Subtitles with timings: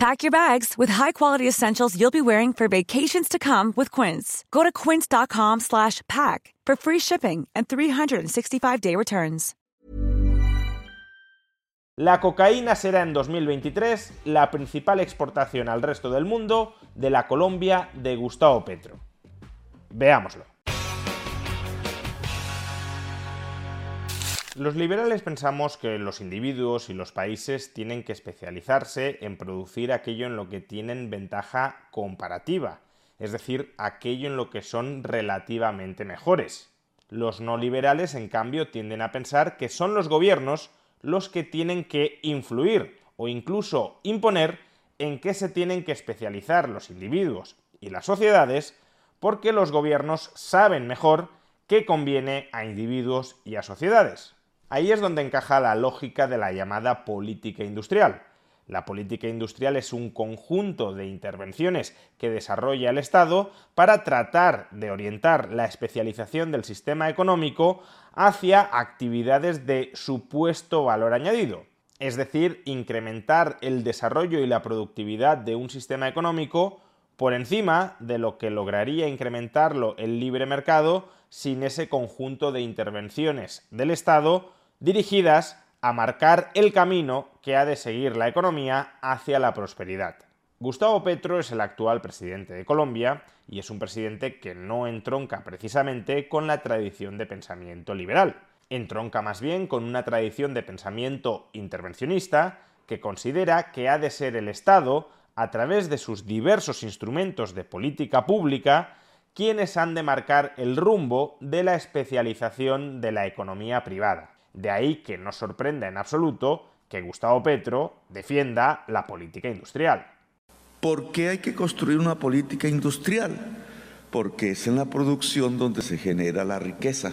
[0.00, 4.46] Pack your bags with high-quality essentials you'll be wearing for vacations to come with Quince.
[4.50, 9.54] Go to quince.com/pack for free shipping and 365-day returns.
[11.98, 17.90] La cocaína será en 2023 la principal exportación al resto del mundo de la Colombia
[17.92, 18.98] de Gustavo Petro.
[19.90, 20.49] Veámoslo.
[24.56, 30.26] Los liberales pensamos que los individuos y los países tienen que especializarse en producir aquello
[30.26, 32.80] en lo que tienen ventaja comparativa,
[33.20, 36.68] es decir, aquello en lo que son relativamente mejores.
[37.10, 41.84] Los no liberales, en cambio, tienden a pensar que son los gobiernos los que tienen
[41.84, 44.58] que influir o incluso imponer
[44.98, 48.76] en qué se tienen que especializar los individuos y las sociedades,
[49.20, 51.28] porque los gobiernos saben mejor
[51.68, 54.34] qué conviene a individuos y a sociedades.
[54.70, 58.22] Ahí es donde encaja la lógica de la llamada política industrial.
[58.68, 64.92] La política industrial es un conjunto de intervenciones que desarrolla el Estado para tratar de
[64.92, 67.82] orientar la especialización del sistema económico
[68.14, 71.64] hacia actividades de supuesto valor añadido,
[71.98, 76.80] es decir, incrementar el desarrollo y la productividad de un sistema económico
[77.16, 83.66] por encima de lo que lograría incrementarlo el libre mercado sin ese conjunto de intervenciones
[83.72, 89.54] del Estado dirigidas a marcar el camino que ha de seguir la economía hacia la
[89.54, 90.16] prosperidad.
[90.58, 95.44] Gustavo Petro es el actual presidente de Colombia y es un presidente que no entronca
[95.44, 98.36] precisamente con la tradición de pensamiento liberal.
[98.68, 104.36] Entronca más bien con una tradición de pensamiento intervencionista que considera que ha de ser
[104.36, 108.96] el Estado, a través de sus diversos instrumentos de política pública,
[109.32, 114.39] quienes han de marcar el rumbo de la especialización de la economía privada.
[114.52, 120.06] De ahí que no sorprenda en absoluto que Gustavo Petro defienda la política industrial.
[120.80, 123.36] ¿Por qué hay que construir una política industrial?
[124.10, 127.12] Porque es en la producción donde se genera la riqueza.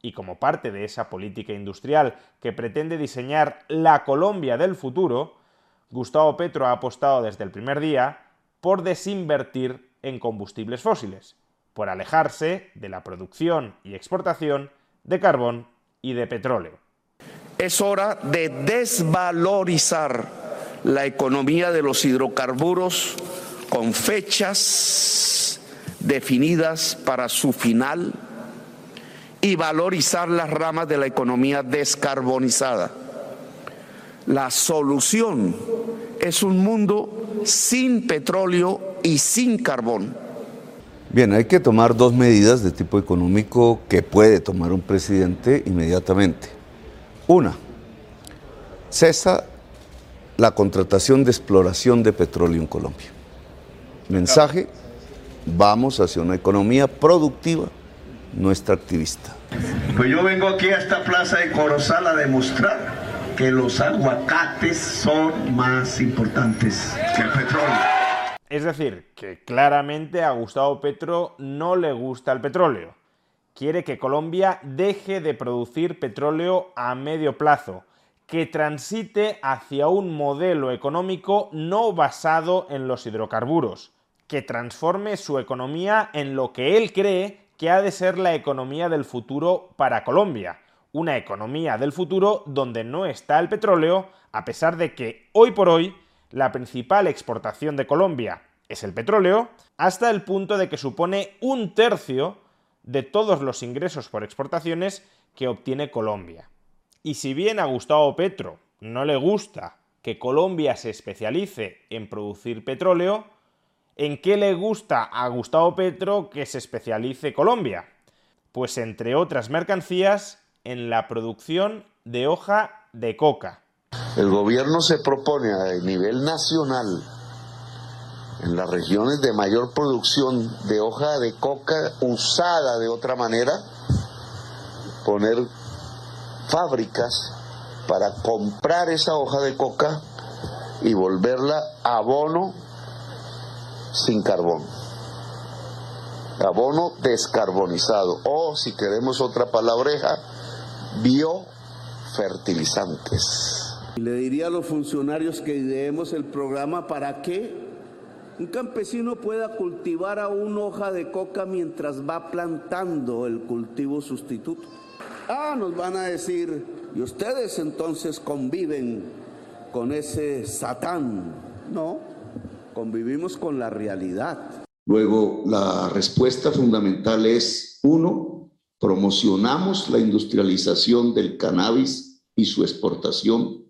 [0.00, 5.36] Y como parte de esa política industrial que pretende diseñar la Colombia del futuro,
[5.90, 8.20] Gustavo Petro ha apostado desde el primer día
[8.60, 11.36] por desinvertir en combustibles fósiles,
[11.74, 14.70] por alejarse de la producción y exportación
[15.04, 15.66] de carbón
[16.02, 16.78] y de petróleo.
[17.58, 20.28] Es hora de desvalorizar
[20.84, 23.16] la economía de los hidrocarburos
[23.68, 25.60] con fechas
[26.00, 28.12] definidas para su final
[29.42, 32.90] y valorizar las ramas de la economía descarbonizada.
[34.26, 35.54] La solución
[36.20, 40.14] es un mundo sin petróleo y sin carbón
[41.12, 46.48] Bien, hay que tomar dos medidas de tipo económico que puede tomar un presidente inmediatamente.
[47.26, 47.54] Una,
[48.90, 49.44] cesa
[50.36, 53.08] la contratación de exploración de petróleo en Colombia.
[54.08, 54.68] Mensaje,
[55.44, 57.66] vamos hacia una economía productiva,
[58.32, 59.34] no extractivista.
[59.96, 65.56] Pues yo vengo aquí a esta plaza de Corozal a demostrar que los aguacates son
[65.56, 67.99] más importantes que el petróleo.
[68.50, 72.96] Es decir, que claramente a Gustavo Petro no le gusta el petróleo.
[73.54, 77.84] Quiere que Colombia deje de producir petróleo a medio plazo,
[78.26, 83.92] que transite hacia un modelo económico no basado en los hidrocarburos,
[84.26, 88.88] que transforme su economía en lo que él cree que ha de ser la economía
[88.88, 90.58] del futuro para Colombia,
[90.90, 95.68] una economía del futuro donde no está el petróleo, a pesar de que hoy por
[95.68, 95.94] hoy
[96.30, 101.74] la principal exportación de Colombia es el petróleo, hasta el punto de que supone un
[101.74, 102.38] tercio
[102.82, 106.48] de todos los ingresos por exportaciones que obtiene Colombia.
[107.02, 112.64] Y si bien a Gustavo Petro no le gusta que Colombia se especialice en producir
[112.64, 113.26] petróleo,
[113.96, 117.88] ¿en qué le gusta a Gustavo Petro que se especialice Colombia?
[118.52, 123.62] Pues entre otras mercancías, en la producción de hoja de coca.
[124.16, 127.00] El gobierno se propone a nivel nacional,
[128.42, 133.62] en las regiones de mayor producción de hoja de coca usada de otra manera,
[135.04, 135.46] poner
[136.48, 137.32] fábricas
[137.86, 140.00] para comprar esa hoja de coca
[140.82, 142.52] y volverla abono
[143.92, 144.64] sin carbón.
[146.40, 148.18] Abono descarbonizado.
[148.24, 150.18] O si queremos otra palabreja,
[151.02, 153.69] biofertilizantes.
[153.96, 157.70] Le diría a los funcionarios que ideemos el programa para que
[158.38, 164.62] un campesino pueda cultivar a una hoja de coca mientras va plantando el cultivo sustituto.
[165.28, 166.64] Ah, nos van a decir,
[166.94, 169.04] y ustedes entonces conviven
[169.72, 171.34] con ese satán.
[171.72, 171.98] No,
[172.72, 174.64] convivimos con la realidad.
[174.86, 178.50] Luego, la respuesta fundamental es, uno,
[178.80, 183.69] promocionamos la industrialización del cannabis y su exportación.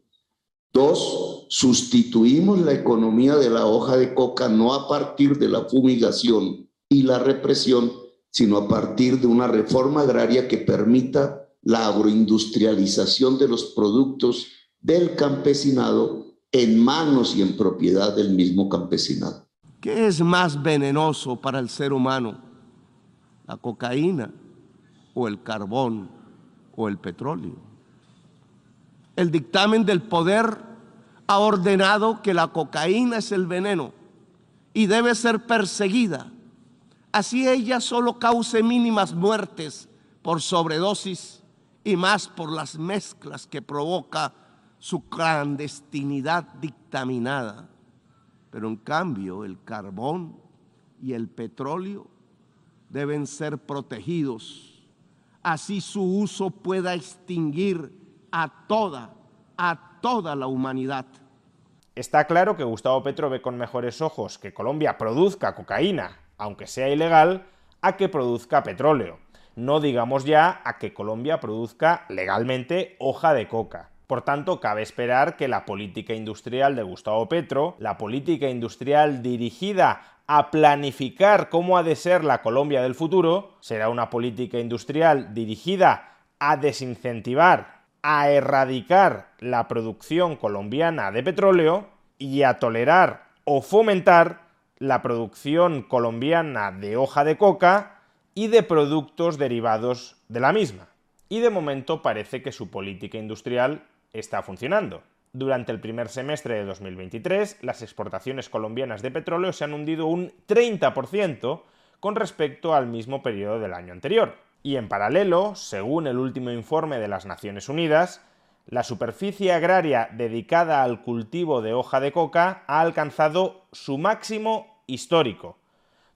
[0.72, 6.68] Dos, sustituimos la economía de la hoja de coca no a partir de la fumigación
[6.88, 7.90] y la represión,
[8.30, 14.46] sino a partir de una reforma agraria que permita la agroindustrialización de los productos
[14.80, 19.48] del campesinado en manos y en propiedad del mismo campesinado.
[19.80, 22.38] ¿Qué es más venenoso para el ser humano?
[23.46, 24.32] ¿La cocaína
[25.14, 26.10] o el carbón
[26.76, 27.69] o el petróleo?
[29.16, 30.58] El dictamen del poder
[31.26, 33.92] ha ordenado que la cocaína es el veneno
[34.74, 36.32] y debe ser perseguida.
[37.12, 39.88] Así ella solo cause mínimas muertes
[40.22, 41.42] por sobredosis
[41.84, 44.32] y más por las mezclas que provoca
[44.78, 47.68] su clandestinidad dictaminada.
[48.50, 50.36] Pero en cambio el carbón
[51.02, 52.06] y el petróleo
[52.88, 54.82] deben ser protegidos.
[55.42, 57.99] Así su uso pueda extinguir
[58.32, 59.10] a toda,
[59.56, 61.06] a toda la humanidad.
[61.94, 66.88] Está claro que Gustavo Petro ve con mejores ojos que Colombia produzca cocaína, aunque sea
[66.88, 67.46] ilegal,
[67.82, 69.18] a que produzca petróleo.
[69.56, 73.90] No digamos ya a que Colombia produzca legalmente hoja de coca.
[74.06, 80.00] Por tanto, cabe esperar que la política industrial de Gustavo Petro, la política industrial dirigida
[80.26, 86.18] a planificar cómo ha de ser la Colombia del futuro, será una política industrial dirigida
[86.38, 91.88] a desincentivar, a erradicar la producción colombiana de petróleo
[92.18, 94.42] y a tolerar o fomentar
[94.78, 98.00] la producción colombiana de hoja de coca
[98.34, 100.88] y de productos derivados de la misma.
[101.28, 103.82] Y de momento parece que su política industrial
[104.12, 105.02] está funcionando.
[105.32, 110.32] Durante el primer semestre de 2023, las exportaciones colombianas de petróleo se han hundido un
[110.48, 111.62] 30%
[112.00, 114.34] con respecto al mismo periodo del año anterior.
[114.62, 118.22] Y en paralelo, según el último informe de las Naciones Unidas,
[118.66, 125.56] la superficie agraria dedicada al cultivo de hoja de coca ha alcanzado su máximo histórico,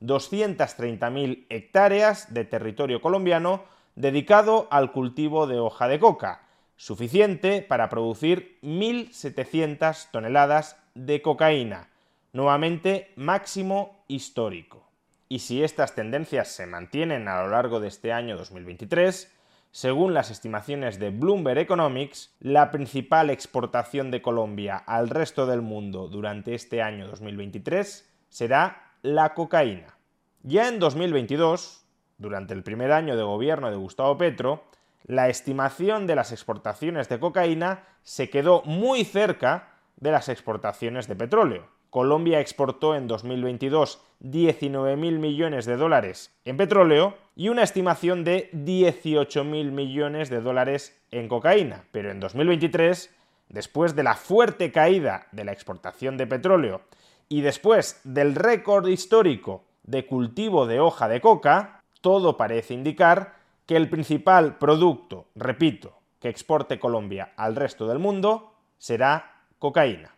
[0.02, 3.64] 230.000 hectáreas de territorio colombiano
[3.96, 6.43] dedicado al cultivo de hoja de coca,
[6.76, 11.88] suficiente para producir 1.700 toneladas de cocaína,
[12.32, 14.83] nuevamente máximo histórico.
[15.28, 19.32] Y si estas tendencias se mantienen a lo largo de este año 2023,
[19.70, 26.06] según las estimaciones de Bloomberg Economics, la principal exportación de Colombia al resto del mundo
[26.06, 29.98] durante este año 2023 será la cocaína.
[30.42, 31.86] Ya en 2022,
[32.18, 34.62] durante el primer año de gobierno de Gustavo Petro,
[35.04, 41.16] la estimación de las exportaciones de cocaína se quedó muy cerca de las exportaciones de
[41.16, 41.73] petróleo.
[41.94, 49.70] Colombia exportó en 2022 19.000 millones de dólares en petróleo y una estimación de 18.000
[49.70, 51.85] millones de dólares en cocaína.
[51.93, 53.15] Pero en 2023,
[53.48, 56.81] después de la fuerte caída de la exportación de petróleo
[57.29, 63.36] y después del récord histórico de cultivo de hoja de coca, todo parece indicar
[63.67, 70.13] que el principal producto, repito, que exporte Colombia al resto del mundo será cocaína.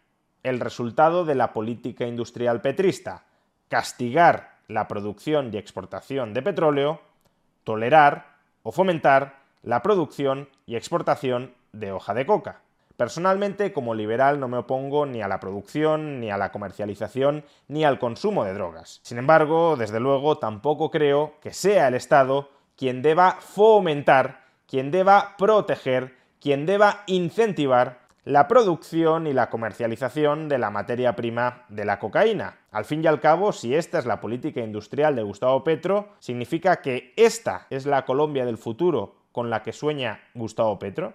[0.46, 3.24] El resultado de la política industrial petrista,
[3.68, 7.00] castigar la producción y exportación de petróleo,
[7.64, 12.60] tolerar o fomentar la producción y exportación de hoja de coca.
[12.96, 17.84] Personalmente, como liberal, no me opongo ni a la producción, ni a la comercialización, ni
[17.84, 19.00] al consumo de drogas.
[19.02, 25.34] Sin embargo, desde luego, tampoco creo que sea el Estado quien deba fomentar, quien deba
[25.36, 32.00] proteger, quien deba incentivar la producción y la comercialización de la materia prima de la
[32.00, 32.59] cocaína.
[32.73, 36.83] Al fin y al cabo, si esta es la política industrial de Gustavo Petro, significa
[36.83, 41.14] que esta es la Colombia del futuro con la que sueña Gustavo Petro.